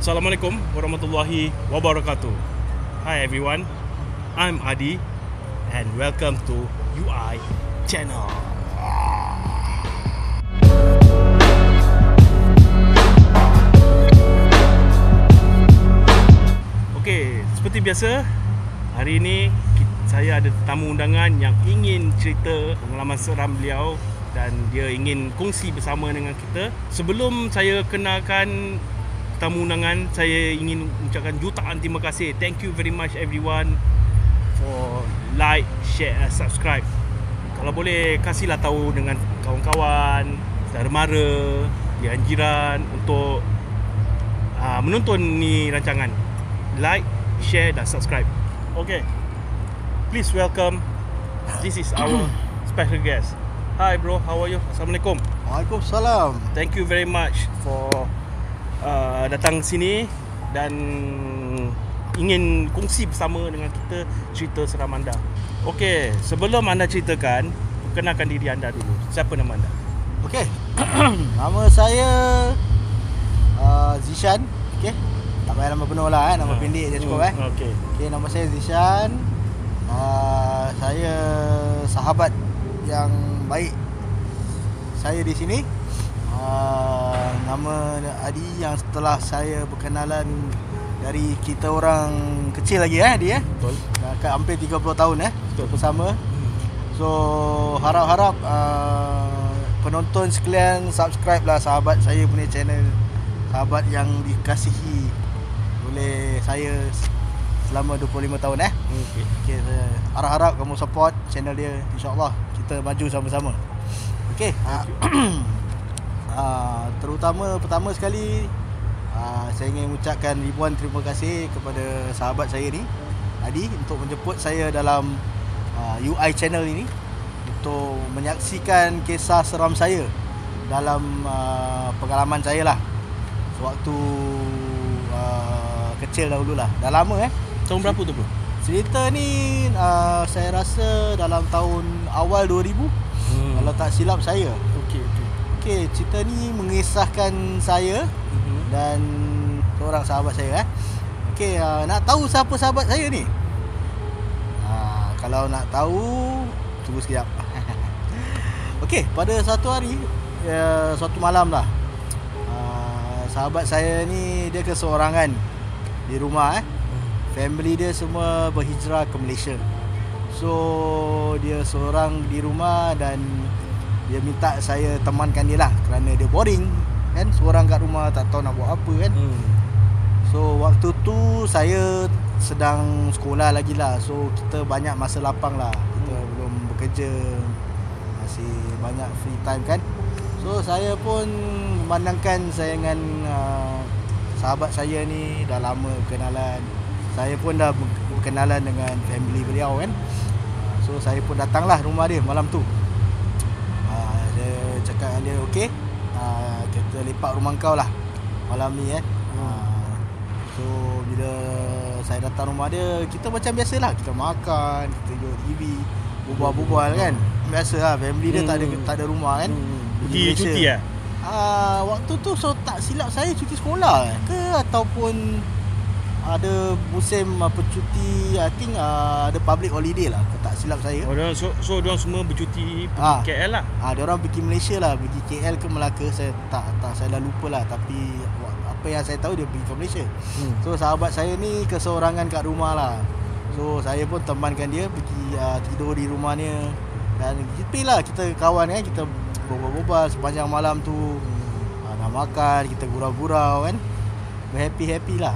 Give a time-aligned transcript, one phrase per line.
[0.00, 2.32] Assalamualaikum warahmatullahi wabarakatuh.
[3.04, 3.68] Hi everyone,
[4.32, 4.96] I'm Adi
[5.76, 6.64] and welcome to
[6.96, 7.36] UI
[7.84, 8.24] Channel.
[17.04, 18.24] Okey, seperti biasa,
[18.96, 19.52] hari ini
[20.08, 24.00] saya ada tamu undangan yang ingin cerita pengalaman seram beliau
[24.32, 26.72] dan dia ingin kongsi bersama dengan kita.
[26.88, 28.80] Sebelum saya kenalkan
[29.40, 32.36] tamu undangan, saya ingin ucapkan jutaan terima kasih.
[32.36, 33.80] Thank you very much everyone
[34.60, 35.00] for
[35.40, 35.64] like,
[35.96, 36.84] share and subscribe.
[37.56, 40.36] Kalau boleh kasihlah tahu dengan kawan-kawan,
[40.68, 41.64] saudara mara,
[42.04, 43.40] jiran jiran untuk
[44.60, 46.12] uh, menonton ni rancangan.
[46.76, 47.08] Like,
[47.40, 48.28] share dan subscribe.
[48.76, 49.00] Okay.
[50.12, 50.84] Please welcome.
[51.64, 52.28] This is our
[52.70, 53.32] special guest.
[53.80, 54.60] Hi bro, how are you?
[54.76, 55.16] Assalamualaikum.
[55.48, 56.36] Waalaikumsalam.
[56.52, 57.88] Thank you very much for
[58.80, 60.04] uh, datang sini
[60.50, 60.72] dan
[62.16, 65.14] ingin kongsi bersama dengan kita cerita seram anda.
[65.64, 67.52] Okey, sebelum anda ceritakan,
[67.90, 68.92] perkenalkan diri anda dulu.
[69.08, 69.70] Siapa nama anda?
[70.26, 70.44] Okey.
[71.40, 72.10] nama saya
[73.56, 74.40] uh, Zishan.
[74.80, 74.92] Okey.
[75.46, 76.36] Tak payah nama penuh lah eh.
[76.36, 76.58] Nama Ah.
[76.58, 77.32] pendek je cukup eh.
[77.54, 77.72] Okey.
[77.94, 79.10] Okey, nama saya Zishan.
[79.90, 81.14] Uh, saya
[81.86, 82.30] sahabat
[82.86, 83.10] yang
[83.46, 83.72] baik
[84.96, 85.58] saya di sini.
[86.30, 86.89] Uh,
[87.50, 90.22] nama Adi yang setelah saya berkenalan
[91.02, 92.14] dari kita orang
[92.54, 93.42] kecil lagi eh dia eh.
[93.58, 93.74] Betul.
[93.98, 95.32] Dekat hampir 30 tahun eh.
[95.34, 95.66] Betul.
[95.74, 96.14] Bersama.
[96.94, 97.08] So
[97.82, 99.50] harap-harap uh,
[99.82, 102.86] penonton sekalian subscribe lah sahabat saya punya channel
[103.50, 105.10] Sahabat yang dikasihi
[105.90, 106.70] oleh saya
[107.66, 109.24] selama 25 tahun eh Okey.
[109.42, 112.30] okay, saya Harap-harap kamu support channel dia InsyaAllah
[112.62, 113.52] kita maju sama-sama
[114.36, 114.84] Okay uh,
[116.40, 118.48] uh, Terutama pertama sekali
[119.12, 122.80] uh, Saya ingin mengucapkan ribuan terima kasih kepada sahabat saya ni
[123.44, 125.16] Adi untuk menjemput saya dalam
[125.76, 126.84] uh, UI channel ini
[127.60, 130.04] untuk menyaksikan kisah seram saya
[130.68, 132.78] dalam uh, pengalaman saya lah
[133.56, 133.96] sewaktu
[135.12, 137.32] uh, kecil dahulu lah dah lama eh
[137.68, 138.24] Tahun berapa tu bro?
[138.60, 143.62] cerita ni uh, saya rasa dalam tahun awal 2000 Hmm.
[143.62, 144.50] kalau tak silap saya
[145.60, 148.60] Okey, cerita ni mengisahkan saya Mhm.
[148.72, 148.98] dan
[149.76, 150.66] seorang sahabat saya eh.
[151.36, 153.28] Okey, uh, nak tahu siapa sahabat saya ni?
[154.64, 156.00] Uh, kalau nak tahu,
[156.88, 157.28] tunggu sekejap.
[158.88, 160.00] Okey, pada satu hari,
[160.48, 161.68] uh, suatu malam lah.
[162.48, 165.28] Uh, sahabat saya ni dia keseorangan
[166.08, 166.64] di rumah eh.
[167.36, 169.60] Family dia semua berhijrah ke Malaysia.
[170.32, 173.20] So dia seorang di rumah dan
[174.10, 176.66] dia minta saya temankan dia lah kerana dia boring
[177.14, 177.30] kan?
[177.30, 179.12] Seorang kat rumah tak tahu nak buat apa kan?
[179.14, 179.38] Hmm.
[180.30, 182.10] so waktu tu saya
[182.42, 183.98] sedang sekolah lagi lah.
[184.02, 185.70] So kita banyak masa lapang lah.
[185.70, 186.26] Kita Hmm.
[186.34, 187.10] belum bekerja
[188.22, 188.50] masih
[188.82, 189.80] banyak free time kan?
[190.42, 191.28] So saya pun
[191.84, 193.78] memandangkan saya dengan uh,
[194.40, 196.58] sahabat saya ni dah lama kenalan
[197.12, 199.90] saya pun dah ber- berkenalan dengan family beliau kan?
[200.86, 202.62] So saya pun datanglah rumah dia malam tu
[205.00, 205.68] cakap dengan dia okey
[206.12, 207.88] uh, kita lepak rumah kau lah
[208.52, 209.00] malam ni eh.
[209.32, 209.96] Uh,
[210.52, 210.64] so
[211.08, 211.32] bila
[212.04, 215.60] saya datang rumah dia kita macam biasalah kita makan kita tengok TV
[216.28, 217.16] berbual-bual kan?
[217.48, 218.84] Biasa lah family dia tak ada Hmm.
[218.84, 219.48] tak ada rumah kan?
[219.48, 219.80] Hmm.
[220.04, 220.80] Pergi cuti lah?
[221.20, 224.40] Ah, waktu tu so tak silap saya cuti sekolah eh, ke?
[224.68, 225.40] Ataupun
[226.26, 231.00] ada musim apa cuti I think uh, ada public holiday lah kalau tak silap saya.
[231.08, 233.20] Oh, diorang, so, so diorang semua bercuti pergi Ah.
[233.24, 233.64] KL lah?
[233.80, 237.20] Ah dia orang pergi Malaysia lah, pergi KL ke Melaka saya tak tak saya dah
[237.24, 237.96] lupa lah tapi
[238.68, 240.04] apa yang saya tahu dia pergi ke Malaysia.
[240.40, 240.52] Hmm.
[240.60, 242.94] So sahabat saya ni keseorangan kat rumah lah.
[243.56, 246.68] So saya pun temankan dia pergi uh, tidur di rumahnya
[247.20, 249.02] dan kita lah kita kawan kan kita
[249.50, 250.94] berbual-bual sepanjang malam tu
[251.84, 253.76] uh, nak makan kita gurau-gurau kan
[254.52, 255.34] berhappy-happy lah.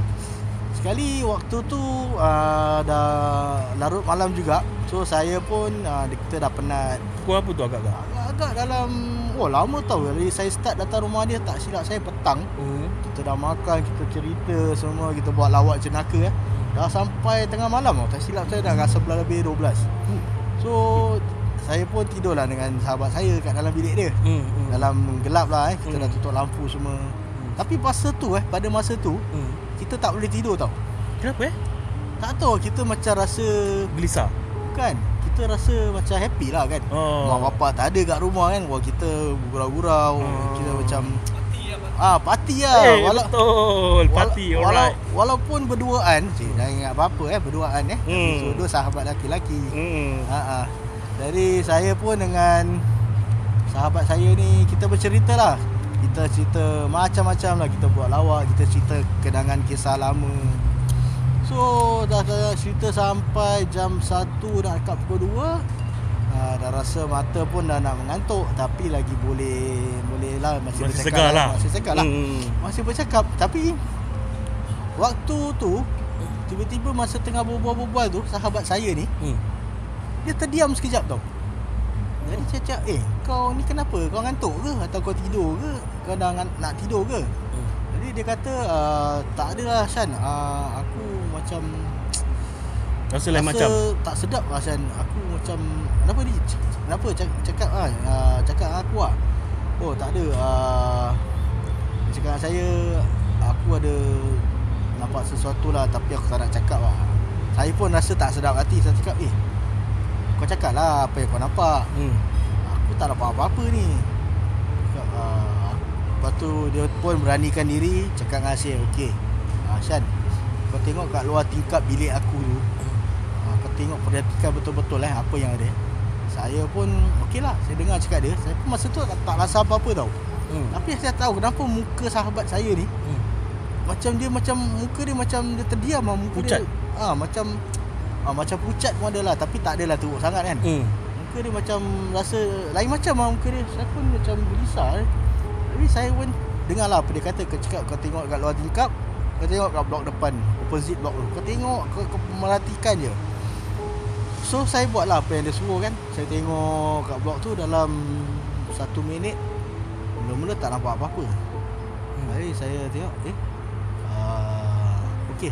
[0.85, 1.81] Sekali waktu tu
[2.13, 3.09] uh, dah
[3.75, 4.61] larut malam juga.
[4.85, 7.97] So saya pun uh, kita dah penat Pukul apa tu agak-agak?
[8.05, 8.89] agak-agak dalam
[9.35, 12.85] oh lama tau dari saya start datang rumah dia tak silap saya petang Hmm.
[13.03, 16.35] kita dah makan kita cerita semua kita buat lawak jenaka eh.
[16.73, 19.57] dah sampai tengah malam tau tak silap saya dah rasa sebelah lebih 12
[20.59, 20.73] so
[21.61, 24.43] saya pun tidur lah dengan sahabat saya kat dalam bilik dia Hmm.
[24.43, 24.69] hmm.
[24.71, 26.03] dalam gelap lah eh kita Hmm.
[26.03, 26.95] dah tutup lampu semua
[27.57, 29.51] tapi masa tu eh pada masa tu Hmm.
[29.85, 30.73] Kita tak boleh tidur tau
[31.21, 31.55] Kenapa eh?
[32.17, 33.47] tak tahu kita macam rasa
[33.93, 34.29] Gelisah?
[34.73, 37.27] kan kita rasa macam happy lah kan Oh.
[37.29, 39.11] Mak bapak tak ada kat rumah kan Wah kita
[39.49, 40.53] gurau-gurau Oh.
[40.55, 41.03] Kita macam
[41.95, 42.91] Ah, parti lah.
[42.91, 44.05] Eh, Wala- betul.
[44.11, 44.95] Party, wala- alright.
[45.11, 47.99] walau, Walaupun berduaan, cik, jangan ingat apa-apa eh, berduaan eh.
[48.03, 48.35] Hmm.
[48.37, 49.61] So, dua sahabat lelaki-lelaki.
[49.71, 50.19] Hmm.
[50.27, 50.67] Ha ah.
[51.17, 52.83] Jadi saya pun dengan
[53.71, 55.55] sahabat saya ni kita bercerita lah.
[56.05, 60.33] Kita cerita macam-macam lah kita buat lawak, kita cerita kenangan kisah lama.
[61.45, 61.61] So
[62.09, 64.09] dah, dah cerita sampai jam 1
[64.65, 69.77] nak dekat pukul 2 uh, Dah rasa mata pun dah nak mengantuk Tapi lagi boleh
[70.09, 71.49] Boleh lah masih, Masih bercakap segar lah.
[71.53, 72.41] Masih segar lah Hmm.
[72.65, 73.77] Masih bercakap Tapi
[74.97, 75.85] Waktu tu
[76.49, 79.37] Tiba-tiba masa tengah berbual-bual tu Sahabat saya ni Hmm.
[80.25, 81.21] Dia terdiam sekejap tau
[82.25, 83.99] Jadi saya cakap Eh kau ni kenapa?
[84.09, 84.73] Kau ngantuk ke?
[84.89, 85.73] Atau kau tidur ke?
[86.09, 87.21] Kau dah nak tidur ke?
[87.21, 87.67] Hmm.
[87.97, 90.09] Jadi dia kata uh, Tak adalah Shan.
[90.17, 91.63] Uh, Aku macam
[93.13, 93.69] Rasa lain macam.
[94.01, 94.81] tak sedap lah Shan.
[94.97, 95.59] Aku macam
[96.05, 96.41] Kenapa dia
[96.85, 97.07] Kenapa?
[97.17, 99.15] Cakap, cakap ah uh, Cakap aku lah.
[99.85, 100.25] Oh tak ada.
[100.33, 101.09] Uh,
[102.09, 102.67] Dia cakap dengan saya
[103.53, 103.95] Aku ada
[104.97, 106.97] Nampak sesuatu lah Tapi aku tak nak cakap lah.
[107.55, 108.83] Saya pun rasa tak sedap hati.
[108.83, 109.54] Saya cakap eh
[110.45, 112.13] Kau cakap lah Apa yang kau nampak Hmm.
[112.69, 113.89] Aku tak nampak apa-apa ni
[114.87, 119.09] Cakap uh, Lepas tu dia pun beranikan diri Cakap dengan Asyik Okey
[119.65, 120.05] uh, Shan
[120.69, 122.57] Kau tengok kat luar tingkap bilik aku tu
[123.41, 125.65] uh, Kau tengok perhatikan betul-betul eh Apa yang ada
[126.29, 126.93] Saya pun
[127.25, 130.13] Okey lah Saya dengar cakap dia Saya pun masa tu tak, tak rasa apa-apa tau
[130.45, 130.69] Hmm.
[130.71, 133.17] Tapi saya tahu Kenapa muka sahabat saya ni Hmm.
[133.89, 136.61] Macam dia macam Muka dia macam Dia terdiam lah Muka Pucat.
[136.61, 136.69] dia
[137.01, 137.57] ah, Macam
[138.27, 140.85] ah, Macam pucat pun ada lah Tapi tak adalah teruk sangat kan Hmm.
[141.35, 141.81] Muka dia macam
[142.15, 142.39] rasa
[142.71, 143.67] lain macam lah muka dia.
[143.75, 145.07] Saya pun macam gelisah eh.
[145.75, 146.31] Tapi saya pun
[146.71, 147.43] dengar lah apa dia kata.
[147.43, 148.87] Kau cakap kau tengok kat luar tingkap.
[149.43, 150.31] Kau tengok kat blok depan.
[150.63, 151.27] Opposite blok tu.
[151.35, 153.11] Kau tengok kau, kau merhatikan je.
[154.47, 155.91] So saya buat lah apa yang dia suruh kan.
[156.15, 157.91] Saya tengok kat blok tu dalam
[158.71, 159.35] satu minit.
[160.23, 161.27] Mula-mula tak nampak apa-apa.
[161.27, 162.31] Hmm.
[162.31, 163.37] Jadi saya tengok eh.
[164.07, 165.03] Uh,
[165.35, 165.51] okay.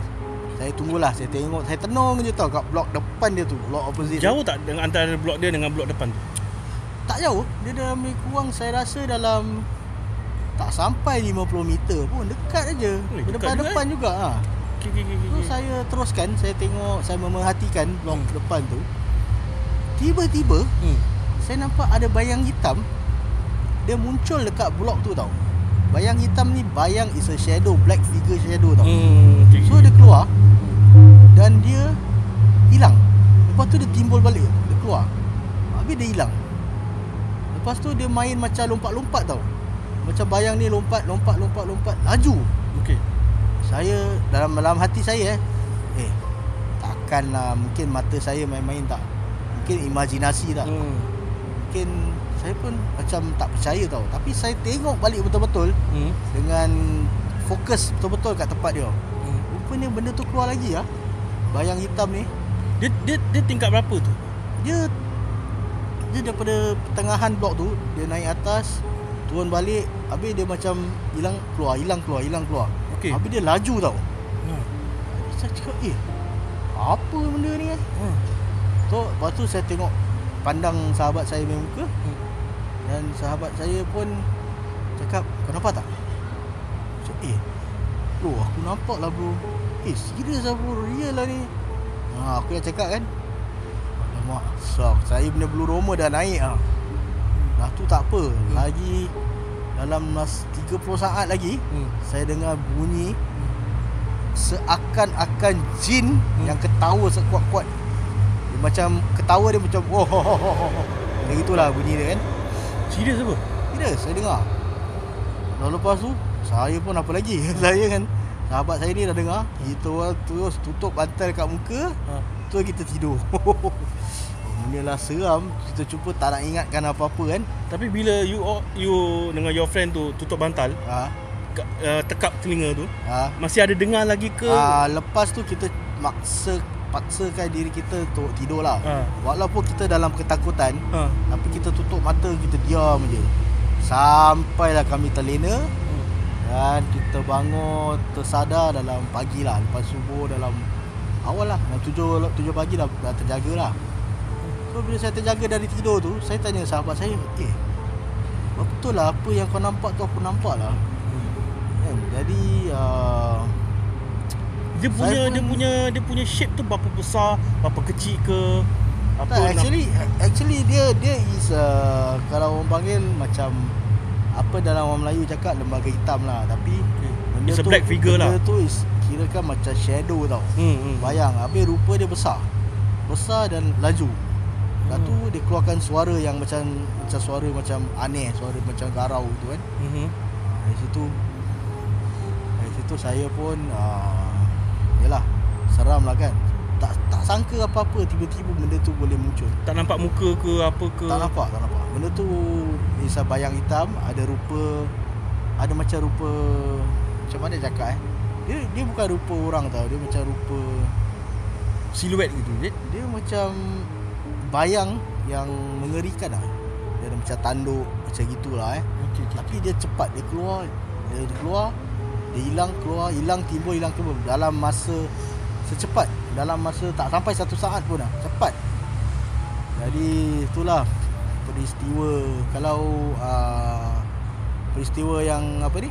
[0.63, 1.11] Saya tunggulah.
[1.11, 1.67] Saya tengok.
[1.67, 3.59] Saya tenung je tau kat blok depan dia tu.
[3.67, 4.23] Blok opposite.
[4.23, 6.21] Jauh tak dengan antara blok dia dengan blok depan tu?
[7.03, 9.67] Tak jauh Dia dalam lebih kurang Saya rasa dalam
[10.55, 11.35] Tak sampai 50
[11.67, 14.31] meter pun Dekat aja Oi, dekat Depan-depan juga, ha.
[14.79, 15.43] So okey.
[15.43, 18.31] saya teruskan Saya tengok Saya memerhatikan Blok Hmm.
[18.33, 18.79] depan tu
[19.99, 20.95] Tiba-tiba Hmm.
[21.43, 22.79] Saya nampak ada bayang hitam
[23.83, 25.27] Dia muncul dekat blok tu tau
[25.91, 29.43] Bayang hitam ni Bayang is a shadow Black figure shadow tau Hmm.
[29.47, 30.31] okey, So dia keluar
[31.43, 31.91] Dan dia
[32.71, 32.95] Hilang.
[33.51, 35.03] Lepas tu dia timbul balik Dia keluar.
[35.75, 36.33] Habis dia hilang.
[37.59, 39.43] Lepas tu dia main macam lompat-lompat tau.
[40.07, 42.39] Macam bayang ni lompat Lompat lompat lompat Laju.
[42.79, 42.95] Okey.
[43.67, 45.39] Saya Dalam dalam hati saya eh
[45.99, 46.11] Eh
[46.79, 49.03] Takkanlah Mungkin mata saya main-main tak.
[49.59, 50.71] Mungkin imajinasi tak.
[50.71, 50.95] Hmm.
[51.67, 51.89] Mungkin
[52.39, 54.07] Saya pun macam tak percaya tau.
[54.15, 56.15] Tapi saya tengok balik betul-betul Hmm.
[56.39, 56.71] Dengan
[57.51, 58.87] Fokus betul-betul kat tempat dia.
[58.87, 59.39] Hmm.
[59.59, 60.87] Rupanya benda tu keluar lagi lah
[61.53, 62.25] Bayang hitam ni
[62.81, 64.13] Dia dia dia tingkat berapa tu?
[64.65, 64.89] Dia
[66.11, 68.81] Dia daripada pertengahan blok tu Dia naik atas
[69.29, 70.81] Turun balik Habis dia macam
[71.13, 73.13] Hilang keluar Hilang keluar Hilang keluar Okey.
[73.13, 73.97] Habis dia laju tau
[74.43, 74.59] Hmm.
[75.39, 75.95] Saya cakap eh
[76.75, 78.17] Apa benda ni eh Hmm.
[78.91, 79.93] So lepas tu saya tengok
[80.43, 82.17] Pandang sahabat saya punya muka Hmm.
[82.89, 84.09] Dan sahabat saya pun
[84.99, 85.87] Cakap Kau nampak tak
[87.05, 87.39] Cakap eh
[88.19, 89.31] Bro aku nampak lah bro
[89.83, 91.43] Eh serius lah bro Real lah ni.
[92.19, 93.03] Ha, Aku dah cakap kan?
[94.23, 96.55] Alamak so, Saya punya bulu roma dah naik lah
[97.59, 98.31] Dah tu tak apa.
[98.55, 99.11] Lagi
[99.75, 101.89] Dalam mas 30 saat lagi Hmm.
[102.07, 103.11] Saya dengar bunyi
[104.39, 106.47] Seakan-akan jin Hmm.
[106.47, 107.67] Yang ketawa sekuat-kuat.
[107.67, 110.87] Dia Macam Ketawa dia macam Oh, oh, oh, oh, oh.
[111.23, 112.21] Macam itulah bunyi dia kan.
[112.93, 113.35] Serius apa?
[113.75, 114.41] Tidak saya dengar.
[115.59, 116.11] Lalu lepas tu
[116.47, 117.41] Saya pun apa lagi?
[117.63, 118.05] Saya kan
[118.53, 122.15] Sahabat saya ni dah dengar Kita orang terus tutup bantal kat muka Ha.
[122.47, 123.17] Tu kita tidur
[124.63, 128.45] Benda lah seram Kita cuba tak nak ingatkan apa-apa kan Tapi bila you
[128.77, 128.93] you
[129.33, 131.09] dengan your friend tu tutup bantal, ha,
[131.51, 133.33] ka- uh, tekap telinga tu, ha.
[133.41, 134.45] masih ada dengar lagi ke?
[134.47, 136.61] ha, Lepas tu kita maksa
[136.93, 139.01] Paksakan diri kita untuk tidur lah Ha.
[139.25, 141.09] Walaupun kita dalam ketakutan Ha.
[141.09, 143.23] Tapi kita tutup mata Kita diam je
[143.83, 145.57] Sampailah kami terlena
[146.53, 150.53] Dan kita bangun tersadar dalam pagi lah Lepas subuh dalam
[151.25, 153.73] awal lah Dalam tujuh, tujuh pagi dah, dah terjaga lah
[154.77, 157.53] So bila saya terjaga dari tidur tu Saya tanya sahabat saya Eh
[158.69, 160.77] betul lah apa yang kau nampak tu aku nampak lah
[161.83, 161.97] kan?
[162.15, 163.41] Jadi uh,
[164.79, 168.61] Dia punya pun- dia punya dia punya shape tu berapa besar, berapa kecil ke?
[169.19, 169.85] Apa tak, nak- actually
[170.21, 173.51] actually dia dia is uh, Kalau orang panggil macam
[174.35, 176.81] apa dalam orang Melayu cakap lembaga hitam lah tapi
[177.33, 178.41] benda It's a tu black figure benda lah.
[178.43, 180.97] tu is kira kan macam shadow tau Hmm, hmm.
[180.99, 182.39] bayang habis rupa dia besar
[183.05, 184.09] besar dan laju
[184.83, 185.29] Lepas tu Hmm.
[185.29, 186.65] dia keluarkan suara yang macam
[186.99, 190.07] macam suara macam aneh suara macam garau tu kan Mhm.
[190.63, 191.05] dari situ
[192.55, 194.33] dari situ saya pun uh,
[195.01, 195.23] yalah
[195.69, 196.33] seram lah kan
[196.79, 201.07] tak tak sangka apa-apa tiba-tiba benda tu boleh muncul Tak nampak muka ke apa ke?
[201.07, 202.25] tak nampak tak nampak benda tu
[203.05, 204.89] is a bayang hitam ada rupa
[205.61, 206.31] ada macam rupa
[207.29, 207.99] macam mana cakap eh?
[208.43, 210.61] Dia dia bukan rupa orang tau dia macam rupa
[211.93, 212.73] Siluet gitu, je.
[212.89, 213.53] dia macam
[214.49, 214.97] bayang
[215.29, 215.45] yang
[215.77, 216.41] mengerikan lah.
[217.05, 218.83] Dia ada macam tanduk macam gitulah eh?
[218.85, 219.37] Okey, okey.
[219.41, 220.69] Tapi dia cepat Dia keluar
[221.09, 221.67] Dia, dia keluar
[222.37, 224.13] Dia hilang Keluar Hilang timbul Hilang timbul.
[224.29, 224.93] Dalam masa
[225.67, 226.07] Secepat
[226.37, 228.53] Dalam masa Tak sampai satu saat pun lah Cepat.
[229.81, 230.85] Jadi Itulah
[231.53, 232.13] Peristiwa.
[232.57, 232.81] Kalau
[233.21, 233.95] uh,
[234.73, 235.91] Peristiwa yang Apa ni?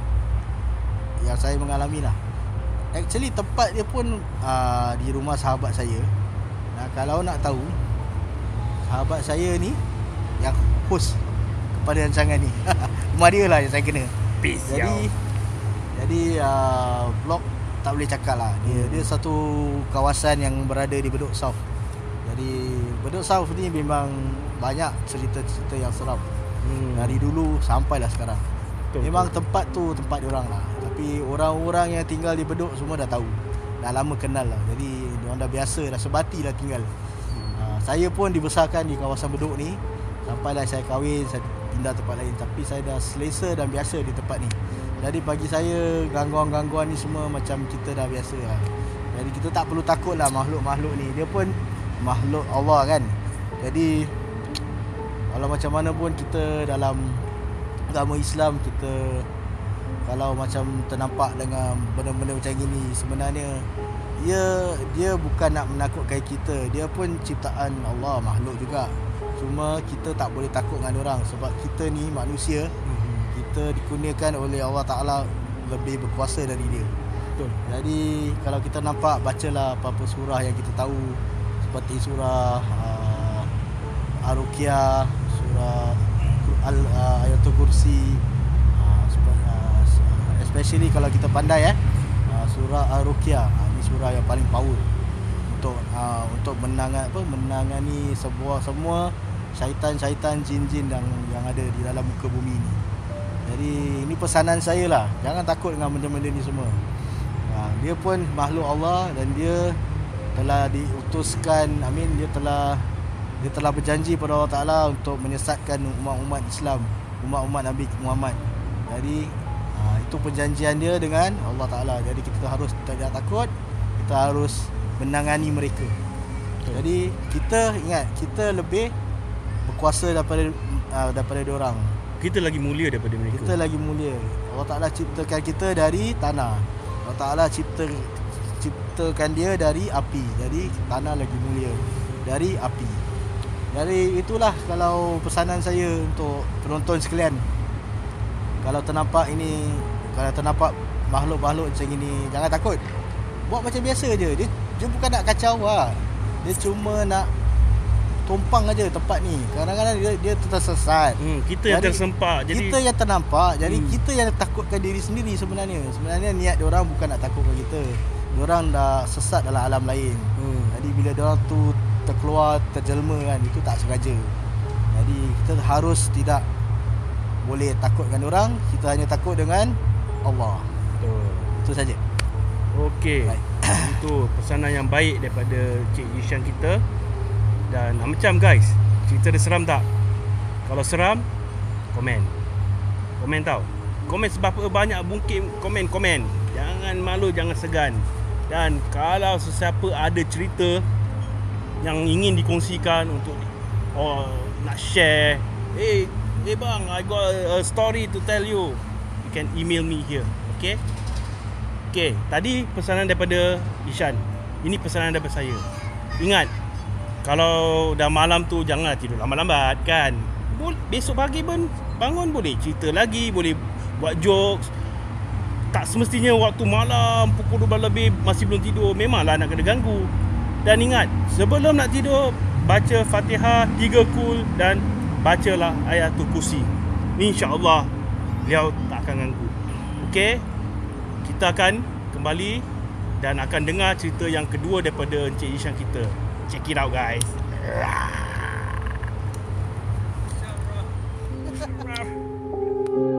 [1.25, 2.15] Yang saya mengalami lah.
[2.91, 6.01] Actually tempat dia pun uh, Di rumah sahabat saya.
[6.75, 7.61] Nah, Kalau nak tahu
[8.89, 9.71] Sahabat saya ni
[10.41, 10.57] Yang
[10.89, 11.15] host
[11.81, 12.51] Kepada rancangan ni.
[13.17, 14.05] Rumah dia lah yang saya kena.
[14.41, 15.05] Peace, jadi
[16.01, 17.37] jadi uh,
[17.85, 18.53] tak boleh cakap lah.
[18.65, 19.33] Dia dia satu
[19.93, 21.57] kawasan yang berada di Bedok South.
[22.25, 22.73] Jadi
[23.05, 24.09] Bedok South ni memang
[24.61, 26.21] banyak cerita-cerita yang seram
[26.61, 26.93] Hmm.
[26.93, 28.37] dari dulu sampailah sekarang.
[28.37, 29.41] Betul, memang betul.
[29.41, 30.63] tempat tu tempat orang lah.
[30.85, 33.25] Tapi orang-orang yang tinggal di Bedok semua dah tahu.
[33.81, 34.61] Dah lama kenal lah.
[34.69, 36.85] Jadi dia dah biasa dah sebati dah tinggal.
[37.57, 39.73] Uh, saya pun dibesarkan di kawasan Bedok ni.
[40.29, 41.41] Sampailah saya kahwin, saya
[41.73, 44.49] pindah tempat lain tapi saya dah selesa dan biasa di tempat ni.
[45.01, 48.59] Jadi bagi saya gangguan-gangguan ni semua macam kita dah biasa lah.
[49.17, 51.09] Jadi kita tak perlu takut lah makhluk-makhluk ni.
[51.17, 51.49] Dia pun
[52.05, 53.01] makhluk Allah kan.
[53.65, 54.05] Jadi
[55.41, 57.01] kalau macam mana pun kita dalam
[57.89, 59.25] agama Islam kita
[60.05, 63.49] kalau macam ternampak dengan benda-benda macam gini sebenarnya
[64.21, 66.69] dia dia bukan nak menakutkan kita.
[66.69, 68.85] Dia pun ciptaan Allah makhluk juga.
[69.41, 72.69] Cuma kita tak boleh takut dengan orang sebab kita ni manusia.
[72.69, 73.09] Mhm.
[73.41, 75.17] kita dikurniakan oleh Allah Taala
[75.73, 76.85] lebih berkuasa dari dia.
[77.33, 77.49] Betul.
[77.73, 78.01] jadi
[78.45, 81.01] kalau kita nampak bacalah apa-apa surah yang kita tahu.
[81.65, 85.09] Seperti surah uh, Ar-Ruqyah,
[85.61, 88.17] surah Al uh, Ayatul Kursi
[88.81, 89.81] uh, uh,
[90.41, 91.75] especially kalau kita pandai eh
[92.33, 93.45] uh, surah Ar-Ruqyah.
[93.45, 94.77] Uh, ni surah yang paling power
[95.57, 99.13] untuk uh, untuk menangani apa menangani sebuah semua
[99.53, 102.71] syaitan-syaitan jin-jin yang yang ada di dalam muka bumi ni.
[103.51, 103.71] Jadi
[104.07, 105.05] ini pesanan saya lah.
[105.21, 106.69] Jangan takut dengan benda-benda ni semua.
[107.51, 109.75] Ha, Dia pun makhluk Allah Dan dia
[110.39, 112.79] telah diutuskan I mean dia telah
[113.41, 116.85] Dia telah berjanji pada Allah Ta'ala Untuk menyesatkan umat-umat Islam
[117.25, 118.37] Umat-umat Nabi Muhammad
[118.93, 119.25] Jadi
[119.77, 123.49] ha, itu perjanjian dia dengan Allah Ta'ala Jadi kita harus tidak takut
[124.05, 124.69] Kita harus
[125.01, 125.85] menangani mereka
[126.61, 126.71] Betul.
[126.77, 126.97] Jadi
[127.33, 128.93] kita ingat Kita lebih
[129.65, 130.53] berkuasa daripada
[130.93, 131.77] uh, daripada orang
[132.21, 133.41] Kita lagi mulia daripada mereka.
[133.41, 134.13] kita lagi mulia.
[134.53, 136.53] Allah Taala ciptakan kita dari tanah.
[136.53, 137.89] Allah Taala cipta
[138.61, 140.21] ciptakan dia dari api.
[140.37, 141.73] Jadi tanah lagi mulia
[142.21, 143.10] dari api.
[143.71, 147.31] Jadi itulah kalau pesanan saya untuk penonton sekalian.
[148.61, 149.71] Kalau ternampak ini
[150.11, 150.71] kalau ternampak
[151.07, 152.77] makhluk-makhluk macam ini jangan takut.
[153.47, 154.29] Buat macam biasa je.
[154.35, 154.47] Dia
[154.79, 155.95] dia bukan nak kacau lah.
[156.43, 157.25] Dia cuma nak
[158.27, 159.39] tumpang aja tempat ni.
[159.55, 161.15] Kadang-kadang dia dia tersesat.
[161.19, 162.37] Hmm, kita yang Jadi, tersempak.
[162.47, 163.89] Jadi kita yang ternampak jadi Hmm.
[163.91, 167.81] kita yang takutkan diri sendiri sebenarnya sebenarnya niat dia orang bukan nak takutkan kita
[168.31, 170.63] dia orang dah sesat dalam alam lain hmm.
[170.79, 171.59] jadi bila dia orang tu
[172.07, 174.15] terkeluar terjelma kan itu tak sengaja
[175.01, 176.41] jadi kita harus tidak
[177.49, 179.73] boleh takutkan orang kita hanya takut dengan
[180.21, 180.61] Allah
[180.97, 181.25] Betul.
[181.65, 181.95] itu saja
[182.71, 183.27] Okey.
[183.99, 185.59] Itu pesanan yang baik daripada
[185.91, 186.79] Cik Ishan kita.
[187.71, 188.67] Dan ah, macam guys,
[189.11, 189.83] cerita dia seram tak?
[190.71, 191.19] Kalau seram,
[191.95, 192.23] komen.
[193.23, 193.61] Komen tau.
[194.07, 196.23] Komen sebab banyak mungkin komen-komen.
[196.55, 197.93] Jangan malu, jangan segan.
[198.47, 200.83] Dan kalau sesiapa ada cerita
[201.81, 203.37] yang ingin dikongsikan untuk
[203.97, 204.29] oh
[204.61, 205.41] nak share,
[205.73, 206.05] hey,
[206.45, 208.77] hey bang, I got a, story to tell you.
[209.25, 210.25] You can email me here.
[210.57, 210.77] Okay?
[211.91, 213.59] Okay, tadi pesanan daripada
[213.89, 214.15] Ishan.
[214.61, 215.57] Ini pesanan daripada saya.
[216.21, 216.47] Ingat,
[217.25, 220.13] kalau dah malam tu janganlah tidur lambat-lambat kan.
[220.93, 221.65] Besok pagi pun
[221.97, 223.57] bangun boleh cerita lagi, boleh
[223.97, 224.69] buat jokes.
[225.73, 228.91] Tak semestinya waktu malam pukul 12 lebih masih belum tidur.
[228.93, 230.05] Memanglah nak kena ganggu.
[230.61, 232.29] Dan ingat, sebelum nak tidur,
[232.69, 234.77] baca Fatihah, tiga kul dan
[235.25, 236.61] bacalah ayatul kursi.
[237.17, 237.85] InsyaAllah
[238.45, 239.47] beliau tak akan ganggu.
[240.09, 240.33] Okey.
[241.29, 241.81] Kita akan
[242.13, 242.61] kembali
[243.21, 246.05] dan akan dengar cerita yang kedua daripada Encik Ishan kita.
[246.49, 247.25] Check it out guys.